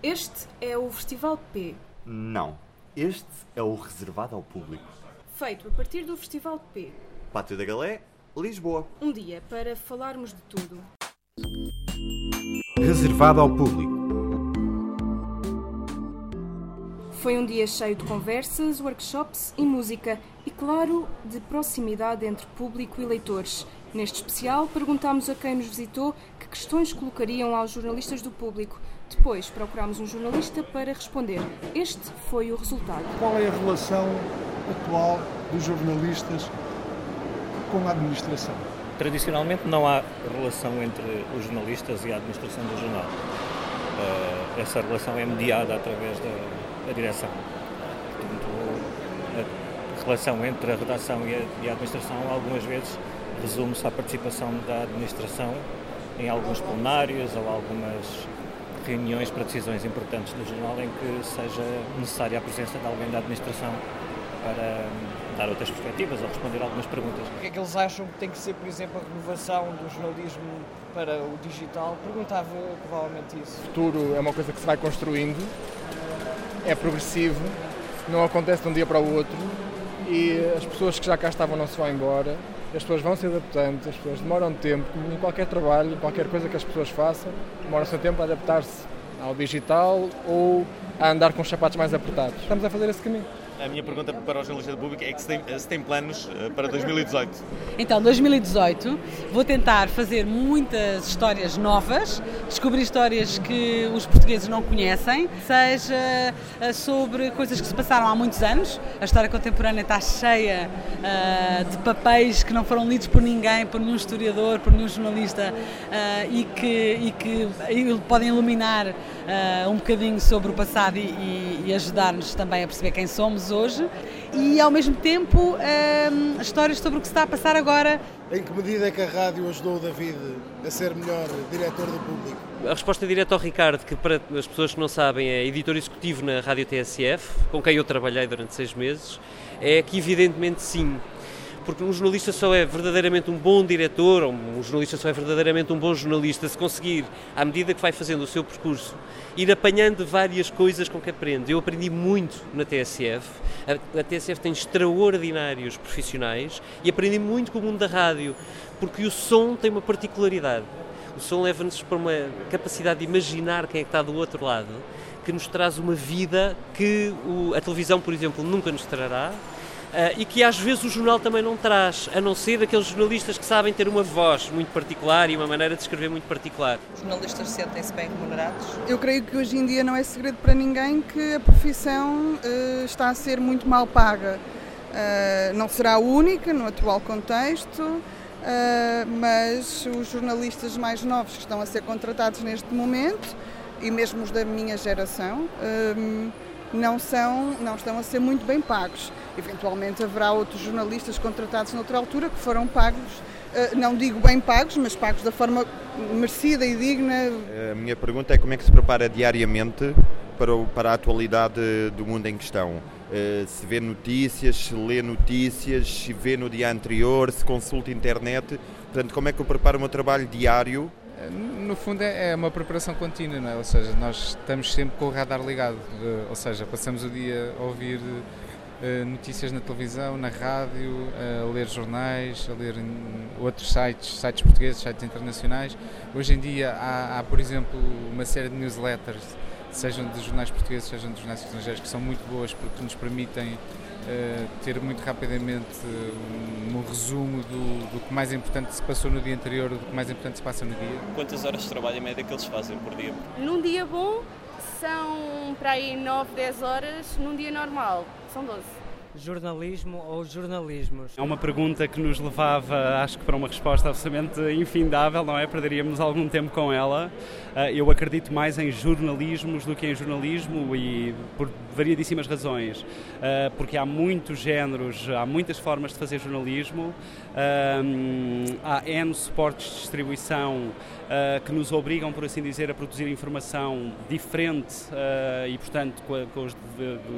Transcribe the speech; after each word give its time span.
Este 0.00 0.46
é 0.60 0.78
o 0.78 0.88
Festival 0.92 1.36
P. 1.52 1.74
Não. 2.06 2.56
Este 2.94 3.26
é 3.56 3.62
o 3.64 3.74
reservado 3.74 4.36
ao 4.36 4.42
público. 4.44 4.84
Feito 5.34 5.66
a 5.66 5.70
partir 5.72 6.04
do 6.04 6.16
Festival 6.16 6.60
P. 6.72 6.92
Pátio 7.32 7.56
da 7.58 7.64
Galé, 7.64 8.00
Lisboa. 8.36 8.86
Um 9.02 9.10
dia 9.12 9.42
para 9.50 9.74
falarmos 9.74 10.32
de 10.32 10.40
tudo. 10.42 10.80
Reservado 12.78 13.40
ao 13.40 13.48
público. 13.48 13.98
Foi 17.14 17.36
um 17.36 17.44
dia 17.44 17.66
cheio 17.66 17.96
de 17.96 18.04
conversas, 18.04 18.80
workshops 18.80 19.52
e 19.58 19.62
música 19.62 20.20
e, 20.46 20.50
claro, 20.52 21.08
de 21.24 21.40
proximidade 21.40 22.24
entre 22.24 22.46
público 22.56 23.00
e 23.00 23.04
leitores. 23.04 23.66
Neste 23.94 24.16
especial, 24.16 24.66
perguntámos 24.66 25.30
a 25.30 25.34
quem 25.34 25.56
nos 25.56 25.66
visitou 25.66 26.14
que 26.38 26.46
questões 26.46 26.92
colocariam 26.92 27.54
aos 27.54 27.70
jornalistas 27.70 28.20
do 28.20 28.30
público. 28.30 28.78
Depois 29.08 29.48
procurámos 29.48 29.98
um 29.98 30.06
jornalista 30.06 30.62
para 30.62 30.92
responder. 30.92 31.40
Este 31.74 31.98
foi 32.30 32.52
o 32.52 32.56
resultado. 32.56 33.02
Qual 33.18 33.32
é 33.38 33.46
a 33.46 33.50
relação 33.50 34.06
atual 34.70 35.18
dos 35.50 35.64
jornalistas 35.64 36.50
com 37.72 37.88
a 37.88 37.92
administração? 37.92 38.54
Tradicionalmente 38.98 39.66
não 39.66 39.86
há 39.86 40.02
relação 40.36 40.82
entre 40.82 41.24
os 41.34 41.44
jornalistas 41.44 42.04
e 42.04 42.12
a 42.12 42.16
administração 42.16 42.62
do 42.64 42.78
jornal. 42.78 43.04
Uh, 43.06 44.60
essa 44.60 44.82
relação 44.82 45.18
é 45.18 45.24
mediada 45.24 45.76
através 45.76 46.18
da, 46.18 46.92
direção. 46.92 47.28
Portanto, 48.16 48.46
a 49.36 50.04
relação 50.04 50.44
entre 50.44 50.72
a 50.72 50.76
redação 50.76 51.20
e 51.26 51.68
a 51.68 51.72
administração 51.72 52.16
algumas 52.30 52.64
vezes 52.64 52.98
resume-se 53.42 53.86
à 53.86 53.90
participação 53.90 54.52
da 54.66 54.82
administração 54.82 55.54
em 56.18 56.28
alguns 56.28 56.60
plenários 56.60 57.34
ou 57.36 57.48
algumas 57.48 58.26
reuniões 58.86 59.30
para 59.30 59.44
decisões 59.44 59.84
importantes 59.84 60.34
no 60.34 60.44
jornal 60.44 60.76
em 60.80 60.88
que 60.88 61.26
seja 61.26 61.62
necessária 61.98 62.38
a 62.38 62.40
presença 62.40 62.78
de 62.78 62.86
alguém 62.86 63.10
da 63.10 63.18
administração 63.18 63.70
para 64.42 64.78
hum, 64.78 65.36
dar 65.36 65.48
outras 65.48 65.70
perspectivas 65.70 66.20
ou 66.20 66.28
responder 66.28 66.62
algumas 66.62 66.86
perguntas. 66.86 67.26
O 67.36 67.40
que 67.40 67.46
é 67.48 67.50
que 67.50 67.58
eles 67.58 67.76
acham 67.76 68.06
que 68.06 68.18
tem 68.18 68.30
que 68.30 68.38
ser, 68.38 68.54
por 68.54 68.66
exemplo, 68.66 69.00
a 69.00 69.08
renovação 69.08 69.68
do 69.72 69.88
jornalismo 69.92 70.42
para 70.94 71.18
o 71.22 71.38
digital? 71.42 71.96
Perguntava 72.02 72.48
provavelmente 72.88 73.36
isso. 73.42 73.60
O 73.60 73.66
futuro 73.66 74.14
é 74.16 74.20
uma 74.20 74.32
coisa 74.32 74.52
que 74.52 74.58
se 74.58 74.66
vai 74.66 74.76
construindo, 74.76 75.38
é 76.66 76.74
progressivo, 76.74 77.40
não 78.08 78.24
acontece 78.24 78.62
de 78.62 78.68
um 78.68 78.72
dia 78.72 78.86
para 78.86 78.98
o 78.98 79.14
outro 79.14 79.36
e 80.08 80.52
as 80.56 80.64
pessoas 80.64 80.98
que 80.98 81.04
já 81.04 81.16
cá 81.16 81.28
estavam 81.28 81.56
não 81.56 81.66
se 81.66 81.76
vão 81.76 81.90
embora 81.90 82.36
as 82.74 82.82
pessoas 82.82 83.00
vão 83.00 83.16
se 83.16 83.26
adaptando, 83.26 83.80
as 83.88 83.96
pessoas 83.96 84.20
demoram 84.20 84.52
tempo, 84.52 84.86
em 85.12 85.16
qualquer 85.16 85.46
trabalho, 85.46 85.96
qualquer 85.96 86.26
coisa 86.28 86.48
que 86.48 86.56
as 86.56 86.64
pessoas 86.64 86.90
façam, 86.90 87.32
demoram 87.62 87.86
seu 87.86 87.98
tempo 87.98 88.20
a 88.20 88.24
adaptar-se 88.24 88.86
ao 89.22 89.34
digital 89.34 90.08
ou 90.26 90.66
a 91.00 91.10
andar 91.10 91.32
com 91.32 91.42
os 91.42 91.48
sapatos 91.48 91.76
mais 91.76 91.94
apertados. 91.94 92.40
Estamos 92.42 92.64
a 92.64 92.70
fazer 92.70 92.88
esse 92.88 93.02
caminho. 93.02 93.24
A 93.60 93.68
minha 93.68 93.82
pergunta 93.82 94.12
para 94.12 94.38
o 94.40 94.44
jornalista 94.44 94.70
do 94.70 94.78
público 94.78 95.02
é 95.02 95.12
que 95.12 95.20
se 95.20 95.26
tem, 95.26 95.58
se 95.58 95.66
tem 95.66 95.82
planos 95.82 96.28
eh, 96.32 96.48
para 96.50 96.68
2018. 96.68 97.28
Então, 97.76 98.00
2018 98.00 98.96
vou 99.32 99.44
tentar 99.44 99.88
fazer 99.88 100.24
muitas 100.24 101.08
histórias 101.08 101.56
novas, 101.56 102.22
descobrir 102.48 102.82
histórias 102.82 103.38
que 103.38 103.90
os 103.92 104.06
portugueses 104.06 104.46
não 104.46 104.62
conhecem, 104.62 105.28
seja 105.44 106.32
eh, 106.60 106.72
sobre 106.72 107.32
coisas 107.32 107.60
que 107.60 107.66
se 107.66 107.74
passaram 107.74 108.06
há 108.06 108.14
muitos 108.14 108.40
anos. 108.44 108.80
A 109.00 109.04
história 109.04 109.28
contemporânea 109.28 109.82
está 109.82 110.00
cheia 110.00 110.70
uh, 110.98 111.64
de 111.68 111.78
papéis 111.78 112.44
que 112.44 112.52
não 112.52 112.64
foram 112.64 112.88
lidos 112.88 113.08
por 113.08 113.20
ninguém, 113.20 113.66
por 113.66 113.80
nenhum 113.80 113.96
historiador, 113.96 114.60
por 114.60 114.72
nenhum 114.72 114.86
jornalista 114.86 115.52
uh, 115.52 116.32
e 116.32 116.44
que, 116.44 116.98
e 117.00 117.12
que 117.12 117.48
podem 118.06 118.28
iluminar 118.28 118.86
uh, 118.86 119.68
um 119.68 119.76
bocadinho 119.76 120.20
sobre 120.20 120.50
o 120.50 120.54
passado 120.54 120.96
e, 120.96 121.00
e, 121.00 121.64
e 121.66 121.74
ajudar-nos 121.74 122.34
também 122.36 122.62
a 122.62 122.66
perceber 122.66 122.92
quem 122.92 123.06
somos 123.08 123.47
hoje 123.50 123.88
e 124.32 124.60
ao 124.60 124.70
mesmo 124.70 124.94
tempo 124.94 125.56
um, 125.56 126.40
histórias 126.40 126.78
sobre 126.78 126.98
o 126.98 127.00
que 127.00 127.06
se 127.06 127.12
está 127.12 127.22
a 127.22 127.26
passar 127.26 127.56
agora. 127.56 128.00
Em 128.30 128.42
que 128.42 128.52
medida 128.52 128.88
é 128.88 128.90
que 128.90 129.00
a 129.00 129.08
rádio 129.08 129.48
ajudou 129.48 129.76
o 129.76 129.78
David 129.78 130.18
a 130.64 130.70
ser 130.70 130.94
melhor 130.94 131.26
diretor 131.50 131.86
do 131.86 131.98
público? 131.98 132.36
A 132.66 132.70
resposta 132.70 133.04
é 133.04 133.08
direta 133.08 133.34
ao 133.34 133.40
Ricardo, 133.40 133.84
que 133.84 133.96
para 133.96 134.20
as 134.36 134.46
pessoas 134.46 134.74
que 134.74 134.80
não 134.80 134.88
sabem 134.88 135.28
é 135.28 135.46
editor 135.46 135.76
executivo 135.76 136.24
na 136.24 136.40
Rádio 136.40 136.66
TSF, 136.66 137.46
com 137.50 137.62
quem 137.62 137.76
eu 137.76 137.84
trabalhei 137.84 138.26
durante 138.26 138.54
seis 138.54 138.74
meses, 138.74 139.20
é 139.60 139.80
que 139.82 139.96
evidentemente 139.96 140.60
sim 140.60 140.98
porque 141.68 141.84
um 141.84 141.92
jornalista 141.92 142.32
só 142.32 142.54
é 142.54 142.64
verdadeiramente 142.64 143.30
um 143.30 143.36
bom 143.36 143.62
diretor, 143.62 144.22
ou 144.22 144.32
um 144.32 144.62
jornalista 144.62 144.96
só 144.96 145.10
é 145.10 145.12
verdadeiramente 145.12 145.70
um 145.70 145.78
bom 145.78 145.94
jornalista 145.94 146.48
se 146.48 146.56
conseguir, 146.56 147.04
à 147.36 147.44
medida 147.44 147.74
que 147.74 147.82
vai 147.82 147.92
fazendo 147.92 148.22
o 148.22 148.26
seu 148.26 148.42
percurso, 148.42 148.94
ir 149.36 149.52
apanhando 149.52 150.06
várias 150.06 150.48
coisas 150.48 150.88
com 150.88 150.98
que 150.98 151.10
aprende. 151.10 151.52
Eu 151.52 151.58
aprendi 151.58 151.90
muito 151.90 152.42
na 152.54 152.64
TSF, 152.64 153.28
a, 153.66 154.00
a 154.00 154.02
TSF 154.02 154.40
tem 154.40 154.50
extraordinários 154.50 155.76
profissionais 155.76 156.62
e 156.82 156.88
aprendi 156.88 157.18
muito 157.18 157.52
com 157.52 157.58
o 157.58 157.62
mundo 157.62 157.76
da 157.76 157.86
rádio, 157.86 158.34
porque 158.80 159.04
o 159.04 159.10
som 159.10 159.54
tem 159.54 159.70
uma 159.70 159.82
particularidade. 159.82 160.64
O 161.18 161.20
som 161.20 161.42
leva-nos 161.42 161.82
para 161.82 161.98
uma 161.98 162.30
capacidade 162.50 163.00
de 163.00 163.04
imaginar 163.04 163.66
quem 163.66 163.82
é 163.82 163.84
que 163.84 163.90
está 163.90 164.00
do 164.00 164.14
outro 164.14 164.42
lado, 164.42 164.72
que 165.22 165.30
nos 165.34 165.46
traz 165.46 165.76
uma 165.76 165.92
vida 165.92 166.56
que 166.72 167.12
o, 167.26 167.52
a 167.54 167.60
televisão, 167.60 168.00
por 168.00 168.14
exemplo, 168.14 168.42
nunca 168.42 168.72
nos 168.72 168.86
trará 168.86 169.34
e 170.16 170.24
que 170.24 170.42
às 170.42 170.58
vezes 170.58 170.84
o 170.84 170.88
jornal 170.88 171.18
também 171.18 171.42
não 171.42 171.56
traz, 171.56 172.08
a 172.14 172.20
não 172.20 172.34
ser 172.34 172.58
daqueles 172.58 172.86
jornalistas 172.86 173.38
que 173.38 173.44
sabem 173.44 173.72
ter 173.72 173.88
uma 173.88 174.02
voz 174.02 174.50
muito 174.50 174.72
particular 174.72 175.30
e 175.30 175.36
uma 175.36 175.46
maneira 175.46 175.74
de 175.74 175.82
escrever 175.82 176.10
muito 176.10 176.26
particular. 176.28 176.78
Os 176.94 177.00
jornalistas 177.00 177.48
sentem-se 177.48 177.92
bem 177.92 178.08
remunerados? 178.08 178.66
Eu 178.86 178.98
creio 178.98 179.22
que 179.22 179.36
hoje 179.36 179.56
em 179.56 179.64
dia 179.64 179.82
não 179.82 179.96
é 179.96 180.02
segredo 180.02 180.36
para 180.42 180.54
ninguém 180.54 181.00
que 181.00 181.34
a 181.34 181.40
profissão 181.40 182.34
uh, 182.34 182.84
está 182.84 183.08
a 183.08 183.14
ser 183.14 183.40
muito 183.40 183.66
mal 183.66 183.86
paga. 183.86 184.38
Uh, 184.88 185.54
não 185.54 185.68
será 185.68 185.94
a 185.94 185.98
única 185.98 186.52
no 186.52 186.66
atual 186.66 187.00
contexto, 187.00 188.02
mas 189.20 189.86
os 189.86 190.10
jornalistas 190.10 190.76
mais 190.76 191.02
novos 191.02 191.34
que 191.34 191.40
estão 191.40 191.60
a 191.60 191.66
ser 191.66 191.82
contratados 191.82 192.40
neste 192.40 192.72
momento, 192.72 193.36
e 193.82 193.90
mesmo 193.90 194.22
os 194.22 194.30
da 194.30 194.44
minha 194.44 194.76
geração, 194.76 195.48
não, 196.72 196.98
são, 196.98 197.52
não 197.60 197.76
estão 197.76 197.98
a 197.98 198.02
ser 198.02 198.18
muito 198.18 198.44
bem 198.44 198.60
pagos. 198.60 199.12
Eventualmente 199.36 200.02
haverá 200.02 200.32
outros 200.32 200.60
jornalistas 200.60 201.18
contratados 201.18 201.72
noutra 201.72 201.96
altura 201.96 202.28
que 202.28 202.38
foram 202.38 202.66
pagos, 202.66 203.22
eh, 203.54 203.74
não 203.74 203.94
digo 203.94 204.20
bem 204.20 204.40
pagos, 204.40 204.76
mas 204.76 204.94
pagos 204.94 205.22
da 205.22 205.32
forma 205.32 205.64
merecida 206.14 206.64
e 206.66 206.76
digna. 206.76 207.14
A 207.72 207.74
minha 207.74 207.96
pergunta 207.96 208.34
é 208.34 208.38
como 208.38 208.52
é 208.52 208.56
que 208.56 208.64
se 208.64 208.72
prepara 208.72 209.08
diariamente 209.08 209.94
para, 210.36 210.54
o, 210.54 210.66
para 210.66 210.90
a 210.90 210.94
atualidade 210.94 211.60
do 211.96 212.04
mundo 212.04 212.26
em 212.26 212.36
questão? 212.36 212.82
Eh, 213.12 213.44
se 213.46 213.64
vê 213.64 213.80
notícias, 213.80 214.56
se 214.56 214.74
lê 214.74 215.00
notícias, 215.00 215.88
se 215.88 216.12
vê 216.12 216.36
no 216.36 216.50
dia 216.50 216.70
anterior, 216.70 217.32
se 217.32 217.44
consulta 217.44 217.90
internet. 217.90 218.58
Portanto, 218.92 219.14
como 219.14 219.28
é 219.28 219.32
que 219.32 219.40
eu 219.40 219.46
preparo 219.46 219.78
o 219.78 219.80
meu 219.80 219.88
trabalho 219.88 220.26
diário 220.26 220.90
no 221.30 221.74
fundo 221.74 222.02
é, 222.02 222.30
é 222.30 222.34
uma 222.34 222.50
preparação 222.50 222.94
contínua, 222.94 223.40
não 223.40 223.50
é? 223.50 223.56
ou 223.56 223.64
seja, 223.64 223.92
nós 223.96 224.36
estamos 224.40 224.72
sempre 224.72 224.96
com 224.98 225.06
o 225.06 225.10
radar 225.10 225.44
ligado, 225.44 225.78
eh, 226.02 226.26
ou 226.28 226.36
seja, 226.36 226.64
passamos 226.64 227.04
o 227.04 227.10
dia 227.10 227.54
a 227.58 227.62
ouvir 227.62 228.00
eh, 228.82 229.04
notícias 229.04 229.50
na 229.50 229.60
televisão, 229.60 230.16
na 230.16 230.28
rádio, 230.28 231.08
a 231.42 231.52
ler 231.52 231.66
jornais, 231.66 232.48
a 232.48 232.54
ler 232.54 232.76
outros 233.40 233.72
sites, 233.72 234.20
sites 234.20 234.42
portugueses, 234.42 234.80
sites 234.80 235.02
internacionais. 235.02 235.76
Hoje 236.14 236.34
em 236.34 236.38
dia 236.38 236.70
há, 236.70 237.18
há 237.18 237.22
por 237.24 237.40
exemplo, 237.40 237.78
uma 238.12 238.24
série 238.24 238.48
de 238.48 238.54
newsletters, 238.54 239.36
sejam 239.72 240.08
de 240.08 240.20
jornais 240.20 240.50
portugueses, 240.50 240.88
sejam 240.88 241.10
de 241.12 241.18
jornais 241.18 241.44
estrangeiros, 241.44 241.80
que 241.80 241.88
são 241.88 242.00
muito 242.00 242.24
boas 242.30 242.54
porque 242.54 242.82
nos 242.82 242.94
permitem 242.94 243.58
Uh, 244.08 244.48
ter 244.64 244.80
muito 244.80 245.04
rapidamente 245.04 245.84
um, 245.84 246.78
um 246.78 246.82
resumo 246.88 247.42
do, 247.42 247.90
do, 247.92 248.00
que 248.00 248.14
mais 248.14 248.32
importante 248.32 248.74
se 248.74 248.82
passou 248.82 249.10
no 249.10 249.20
dia 249.20 249.34
anterior, 249.34 249.68
do 249.68 249.78
que 249.78 249.94
mais 249.94 250.08
importante 250.08 250.38
se 250.38 250.42
passa 250.42 250.64
no 250.64 250.74
dia. 250.74 250.98
Quantas 251.14 251.44
horas 251.44 251.62
de 251.62 251.68
trabalho 251.68 251.98
em 251.98 252.00
média 252.00 252.24
que 252.24 252.32
eles 252.32 252.46
fazem 252.46 252.78
por 252.78 252.94
dia? 252.94 253.12
Num 253.36 253.60
dia 253.60 253.84
bom 253.84 254.22
são 254.80 255.54
para 255.58 255.72
aí 255.72 255.94
9, 255.94 256.30
10 256.34 256.62
horas, 256.62 257.18
num 257.18 257.36
dia 257.36 257.50
normal 257.50 258.06
são 258.32 258.42
12 258.44 258.77
jornalismo 259.18 260.02
ou 260.06 260.24
jornalismos? 260.24 261.12
É 261.16 261.22
uma 261.22 261.36
pergunta 261.36 261.86
que 261.86 262.00
nos 262.00 262.18
levava, 262.18 263.02
acho 263.02 263.18
que 263.18 263.24
para 263.24 263.36
uma 263.36 263.48
resposta 263.48 263.88
absolutamente 263.88 264.40
infindável, 264.52 265.24
não 265.24 265.38
é? 265.38 265.46
Perderíamos 265.46 266.00
algum 266.00 266.28
tempo 266.28 266.50
com 266.50 266.72
ela. 266.72 267.10
Ah, 267.54 267.70
eu 267.70 267.90
acredito 267.90 268.32
mais 268.32 268.58
em 268.58 268.70
jornalismos 268.70 269.64
do 269.64 269.74
que 269.74 269.86
em 269.86 269.94
jornalismo 269.94 270.74
e 270.74 271.14
por 271.36 271.50
variedíssimas 271.76 272.26
razões. 272.26 272.84
Ah, 273.20 273.50
porque 273.56 273.76
há 273.76 273.84
muitos 273.84 274.38
géneros, 274.38 275.08
há 275.10 275.26
muitas 275.26 275.58
formas 275.58 275.92
de 275.92 275.98
fazer 275.98 276.18
jornalismo, 276.20 276.94
há 278.62 278.82
N 278.88 279.14
suportes 279.14 279.70
de 279.70 279.80
distribuição 279.80 280.70
que 281.44 281.52
nos 281.52 281.72
obrigam, 281.72 282.12
por 282.12 282.24
assim 282.24 282.42
dizer, 282.42 282.70
a 282.70 282.74
produzir 282.74 283.08
informação 283.08 283.92
diferente 284.08 284.74
e, 285.48 285.56
portanto, 285.58 286.02
com 286.04 286.44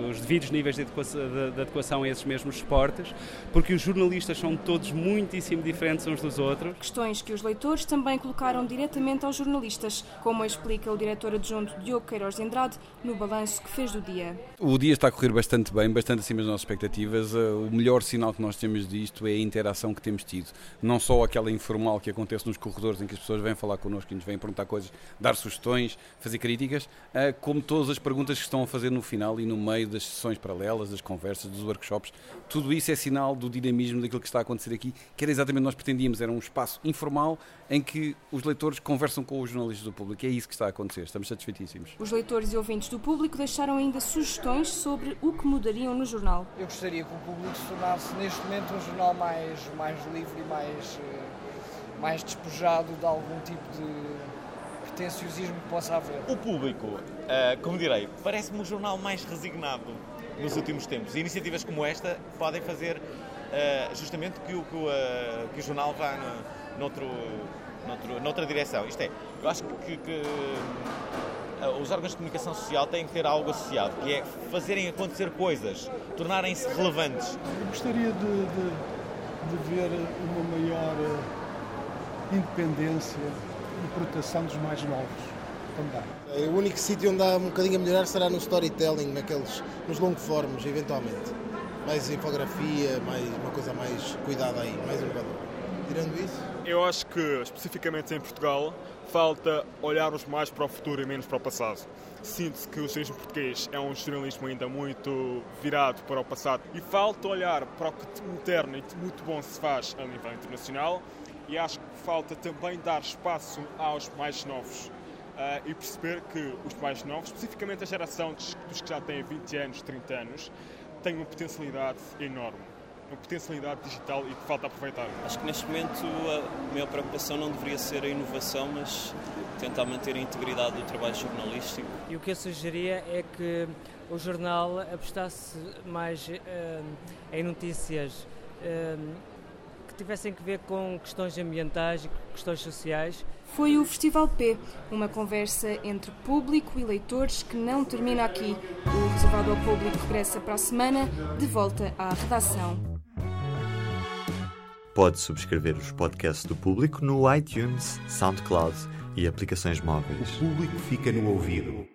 os 0.09 0.21
devidos 0.21 0.51
níveis 0.51 0.77
de 0.77 0.83
adequação 0.83 1.91
relação 1.91 2.03
a 2.03 2.09
esses 2.09 2.25
mesmos 2.25 2.57
esportes, 2.57 3.15
porque 3.53 3.75
os 3.75 3.83
jornalistas 3.83 4.39
são 4.39 4.57
todos 4.57 4.93
muitíssimo 4.93 5.63
diferentes 5.63 6.07
uns 6.07 6.21
dos 6.21 6.39
outros. 6.39 6.77
Questões 6.79 7.23
que 7.23 7.33
os 7.33 7.43
leitores 7.43 7.85
também 7.85 8.19
colocaram 8.19 8.65
diretamente 8.65 9.25
aos 9.25 9.37
jornalistas, 9.37 10.05
como 10.23 10.45
explica 10.45 10.91
o 10.93 10.97
diretor 10.97 11.35
adjunto 11.35 11.79
Diogo 11.81 12.07
Queiroz 12.07 12.37
de 12.37 12.43
Andrade 12.43 12.79
no 13.03 13.15
balanço 13.15 13.63
que 13.63 13.69
fez 13.69 13.93
do 13.93 14.01
dia. 14.01 14.39
O 14.59 14.79
dia 14.79 14.93
está 14.93 15.09
a 15.09 15.11
correr 15.11 15.33
bastante 15.33 15.73
bem, 15.73 15.91
bastante 15.91 16.21
acima 16.21 16.39
das 16.39 16.47
nossas 16.47 16.63
expectativas. 16.63 17.35
Eh, 17.35 17.39
o 17.39 17.71
melhor 17.71 18.03
sinal 18.03 18.33
que 18.33 18.43
nós 18.43 18.57
temos 18.57 18.87
disto 18.87 19.27
é 19.27 19.31
a 19.31 19.39
interação 19.39 19.95
que 19.95 20.03
temos 20.03 20.10
tido. 20.19 20.49
Não 20.83 20.99
só 21.01 21.23
aquela 21.23 21.51
informal 21.51 22.01
que 22.01 22.11
acontece 22.11 22.47
nos 22.47 22.57
corredores 22.57 23.01
em 23.01 23.07
que 23.07 23.15
as 23.15 23.21
pessoas 23.21 23.41
vêm 23.41 23.55
falar 23.55 23.79
connosco 23.79 24.13
e 24.13 24.15
nos 24.15 24.25
vêm 24.25 24.39
perguntar 24.39 24.67
coisas, 24.67 24.93
dar 25.19 25.35
sugestões, 25.37 25.99
fazer 26.19 26.39
críticas, 26.39 26.89
eh, 27.15 27.33
como 27.33 27.61
todas 27.61 27.91
as 27.91 27.99
perguntas 27.99 28.39
que 28.39 28.45
estão 28.45 28.63
a 28.63 28.67
fazer 28.67 28.91
no 28.91 29.03
final 29.03 29.41
e 29.41 29.47
no 29.47 29.57
meio 29.57 29.89
das 29.89 30.05
sessões 30.05 30.39
paralelas, 30.39 30.91
das 30.91 31.01
conversas, 31.01 31.51
dos 31.51 31.63
workshops. 31.63 32.13
Tudo 32.49 32.73
isso 32.73 32.91
é 32.91 32.97
sinal 32.97 33.35
do 33.35 33.49
dinamismo 33.49 34.01
daquilo 34.01 34.21
que 34.21 34.27
está 34.27 34.39
a 34.39 34.43
acontecer 34.43 34.75
aqui, 34.75 34.95
que 35.17 35.25
era 35.25 35.31
exatamente 35.31 35.61
o 35.61 35.63
que 35.63 35.65
nós 35.65 35.75
pretendíamos. 35.75 36.21
Era 36.21 36.33
um 36.33 36.39
espaço 36.39 36.81
informal 36.85 37.39
em 37.69 37.81
que 37.81 38.17
os 38.33 38.43
leitores 38.43 38.81
conversam 38.81 39.23
com 39.23 39.41
os 39.41 39.51
jornalistas 39.51 39.85
do 39.85 39.93
público. 39.93 40.27
É 40.27 40.29
isso 40.29 40.49
que 40.49 40.55
está 40.55 40.67
a 40.67 40.71
acontecer. 40.71 41.03
Estamos 41.03 41.29
satisfeitíssimos. 41.29 41.91
Os 41.99 42.11
leitores 42.11 42.53
e 42.53 42.57
ouvintes 42.57 42.89
do 42.89 42.99
público 42.99 43.37
deixaram 43.37 43.77
ainda 43.77 44.01
sugestões 44.01 44.69
sobre 44.69 45.17
o 45.23 45.33
que 45.33 45.47
mudariam 45.47 45.95
no 45.95 46.05
jornal. 46.05 46.47
Eu 46.59 46.65
gostaria 46.65 47.05
que 47.05 47.15
o 47.15 47.19
público 47.19 47.57
se 47.57 47.67
tornasse 47.67 48.15
neste 48.17 48.41
momento 48.41 48.75
um 48.75 48.81
jornal 48.81 49.15
mais, 49.15 49.75
mais 49.77 50.00
livre 50.13 50.41
e 50.41 50.45
mais, 50.45 50.99
eh, 51.03 52.01
mais 52.01 52.23
despojado 52.23 52.93
de 52.95 53.07
algum 53.07 53.41
tipo 53.41 53.63
de 53.73 54.87
pretenciosismo 54.87 55.55
que 55.55 55.69
possa 55.69 55.97
haver. 55.97 56.21
O 56.29 56.37
público, 56.37 56.99
eh, 57.29 57.59
como 57.63 57.79
direi, 57.79 58.09
parece-me 58.23 58.61
um 58.61 58.65
jornal 58.65 58.99
mais 58.99 59.25
resignado 59.25 59.95
nos 60.39 60.57
últimos 60.57 60.87
tempos. 60.87 61.15
E 61.15 61.21
iniciativas 61.21 61.65
como 61.65 61.85
esta 61.85 62.19
podem 62.39 62.61
fazer 62.61 63.01
eh, 63.53 63.89
justamente 63.95 64.41
que 64.41 64.55
o, 64.55 64.63
que 64.65 64.77
o, 64.77 64.89
que 65.55 65.61
o 65.61 65.63
jornal 65.63 65.95
vá 65.95 66.17
no, 66.17 66.79
noutro, 66.79 67.07
noutro, 67.87 68.21
noutra 68.21 68.47
direção. 68.47 68.87
Isto 68.87 69.03
é, 69.03 69.11
eu 69.43 69.49
acho 69.49 69.65
que, 69.65 69.97
que 69.97 70.23
os 71.81 71.91
órgãos 71.91 72.13
de 72.13 72.17
comunicação 72.17 72.55
social 72.55 72.87
têm 72.87 73.07
que 73.07 73.13
ter 73.13 73.27
algo 73.27 73.51
associado, 73.51 73.95
que 74.03 74.15
é 74.15 74.25
fazerem 74.51 74.89
acontecer 74.89 75.31
coisas, 75.33 75.91
tornarem-se 76.17 76.69
relevantes. 76.69 77.39
Eu 77.61 77.67
gostaria 77.67 78.13
de, 78.13 78.47
de, 78.47 79.00
de 79.49 79.75
ver 79.75 79.91
uma 80.29 80.59
maior 80.59 80.95
eh, 81.01 82.37
independência 82.37 83.19
e 83.19 83.99
proteção 83.99 84.45
dos 84.45 84.57
mais 84.57 84.83
novos 84.85 85.07
também. 85.77 86.49
O 86.49 86.57
único 86.57 86.79
sítio 86.79 87.11
onde 87.11 87.23
há 87.23 87.37
um 87.37 87.47
bocadinho 87.47 87.77
a 87.77 87.79
melhorar 87.79 88.07
será 88.07 88.29
no 88.29 88.37
storytelling, 88.37 89.13
naqueles, 89.13 89.63
nos 89.89 89.99
longoformes, 89.99 90.65
eventualmente. 90.65 91.35
Mais 91.87 92.11
infografia, 92.11 93.01
mais, 93.07 93.23
uma 93.43 93.51
coisa 93.51 93.73
mais 93.73 94.17
cuidada 94.25 94.61
aí, 94.61 94.79
mais 94.87 95.01
inovadora. 95.01 95.50
Isso, 95.99 96.41
eu 96.65 96.85
acho 96.85 97.05
que, 97.07 97.43
especificamente 97.43 98.15
em 98.15 98.21
Portugal, 98.21 98.73
falta 99.09 99.67
olharmos 99.83 100.25
mais 100.25 100.49
para 100.49 100.65
o 100.65 100.69
futuro 100.69 101.03
e 101.03 101.07
menos 101.07 101.27
para 101.27 101.37
o 101.37 101.41
passado. 101.41 101.85
Sinto-se 102.23 102.69
que 102.69 102.79
o 102.79 102.87
jornalismo 102.87 103.17
português 103.17 103.69
é 103.73 103.81
um 103.81 103.93
jornalismo 103.95 104.47
ainda 104.47 104.69
muito 104.69 105.43
virado 105.61 106.01
para 106.03 106.21
o 106.21 106.25
passado 106.25 106.63
e 106.75 106.81
falta 106.81 107.27
olhar 107.27 107.67
para 107.67 107.89
o 107.89 107.93
que 107.93 108.23
moderno 108.23 108.77
e 108.77 108.97
muito 108.97 109.25
bom 109.25 109.43
se 109.43 109.59
faz 109.59 109.97
a 109.99 110.05
nível 110.05 110.33
internacional 110.33 111.03
e 111.49 111.59
acho 111.59 111.81
que 111.81 111.87
falta 112.05 112.37
também 112.37 112.79
dar 112.85 113.01
espaço 113.01 113.61
aos 113.77 114.09
mais 114.17 114.45
novos 114.45 114.87
uh, 114.87 115.63
e 115.65 115.75
perceber 115.75 116.21
que 116.33 116.55
os 116.65 116.75
mais 116.75 117.03
novos, 117.03 117.31
especificamente 117.31 117.83
a 117.83 117.87
geração 117.87 118.33
dos, 118.33 118.55
dos 118.69 118.81
que 118.81 118.89
já 118.89 119.01
têm 119.01 119.25
20 119.25 119.57
anos, 119.57 119.83
30 119.83 120.15
anos, 120.15 120.53
têm 121.03 121.17
uma 121.17 121.27
potencialidade 121.27 121.99
enorme 122.21 122.61
uma 123.11 123.17
potencialidade 123.17 123.81
digital 123.83 124.25
e 124.27 124.35
que 124.35 124.47
falta 124.47 124.69
aproveitar. 124.69 125.09
Acho 125.25 125.39
que 125.39 125.45
neste 125.45 125.67
momento 125.67 126.07
a 126.07 126.73
maior 126.73 126.87
preocupação 126.87 127.37
não 127.37 127.51
deveria 127.51 127.77
ser 127.77 128.05
a 128.05 128.09
inovação, 128.09 128.69
mas 128.73 129.13
tentar 129.59 129.85
manter 129.85 130.15
a 130.15 130.19
integridade 130.19 130.77
do 130.77 130.83
trabalho 130.85 131.15
jornalístico. 131.15 131.87
E 132.09 132.17
o 132.17 132.21
que 132.21 132.31
eu 132.31 132.37
sugeria 132.37 133.05
é 133.09 133.25
que 133.37 133.69
o 134.11 134.19
jornal 134.19 134.81
apostasse 134.81 135.59
mais 135.85 136.27
uh, 136.29 136.85
em 137.33 137.43
notícias 137.43 138.27
uh, 138.63 139.15
que 139.89 139.95
tivessem 139.95 140.33
que 140.33 140.43
ver 140.43 140.61
com 140.61 140.99
questões 141.03 141.37
ambientais 141.37 142.05
e 142.05 142.11
questões 142.33 142.61
sociais. 142.61 143.25
Foi 143.55 143.77
o 143.77 143.85
Festival 143.85 144.29
P, 144.29 144.57
uma 144.91 145.09
conversa 145.09 145.69
entre 145.85 146.13
público 146.25 146.79
e 146.79 146.85
leitores 146.85 147.43
que 147.43 147.57
não 147.57 147.85
termina 147.85 148.25
aqui. 148.25 148.57
O 148.87 149.13
reservado 149.13 149.51
ao 149.51 149.57
público 149.59 149.99
regressa 149.99 150.41
para 150.41 150.55
a 150.55 150.59
semana, 150.59 151.09
de 151.37 151.47
volta 151.47 151.93
à 151.99 152.15
redação. 152.15 153.00
Pode 154.95 155.21
subscrever 155.21 155.77
os 155.77 155.93
podcasts 155.93 156.45
do 156.45 156.57
público 156.57 157.05
no 157.05 157.33
iTunes, 157.33 158.01
SoundCloud 158.09 158.77
e 159.17 159.27
aplicações 159.27 159.81
móveis. 159.81 160.37
O 160.37 160.49
público 160.49 160.79
fica 160.81 161.13
no 161.13 161.31
ouvido. 161.31 161.87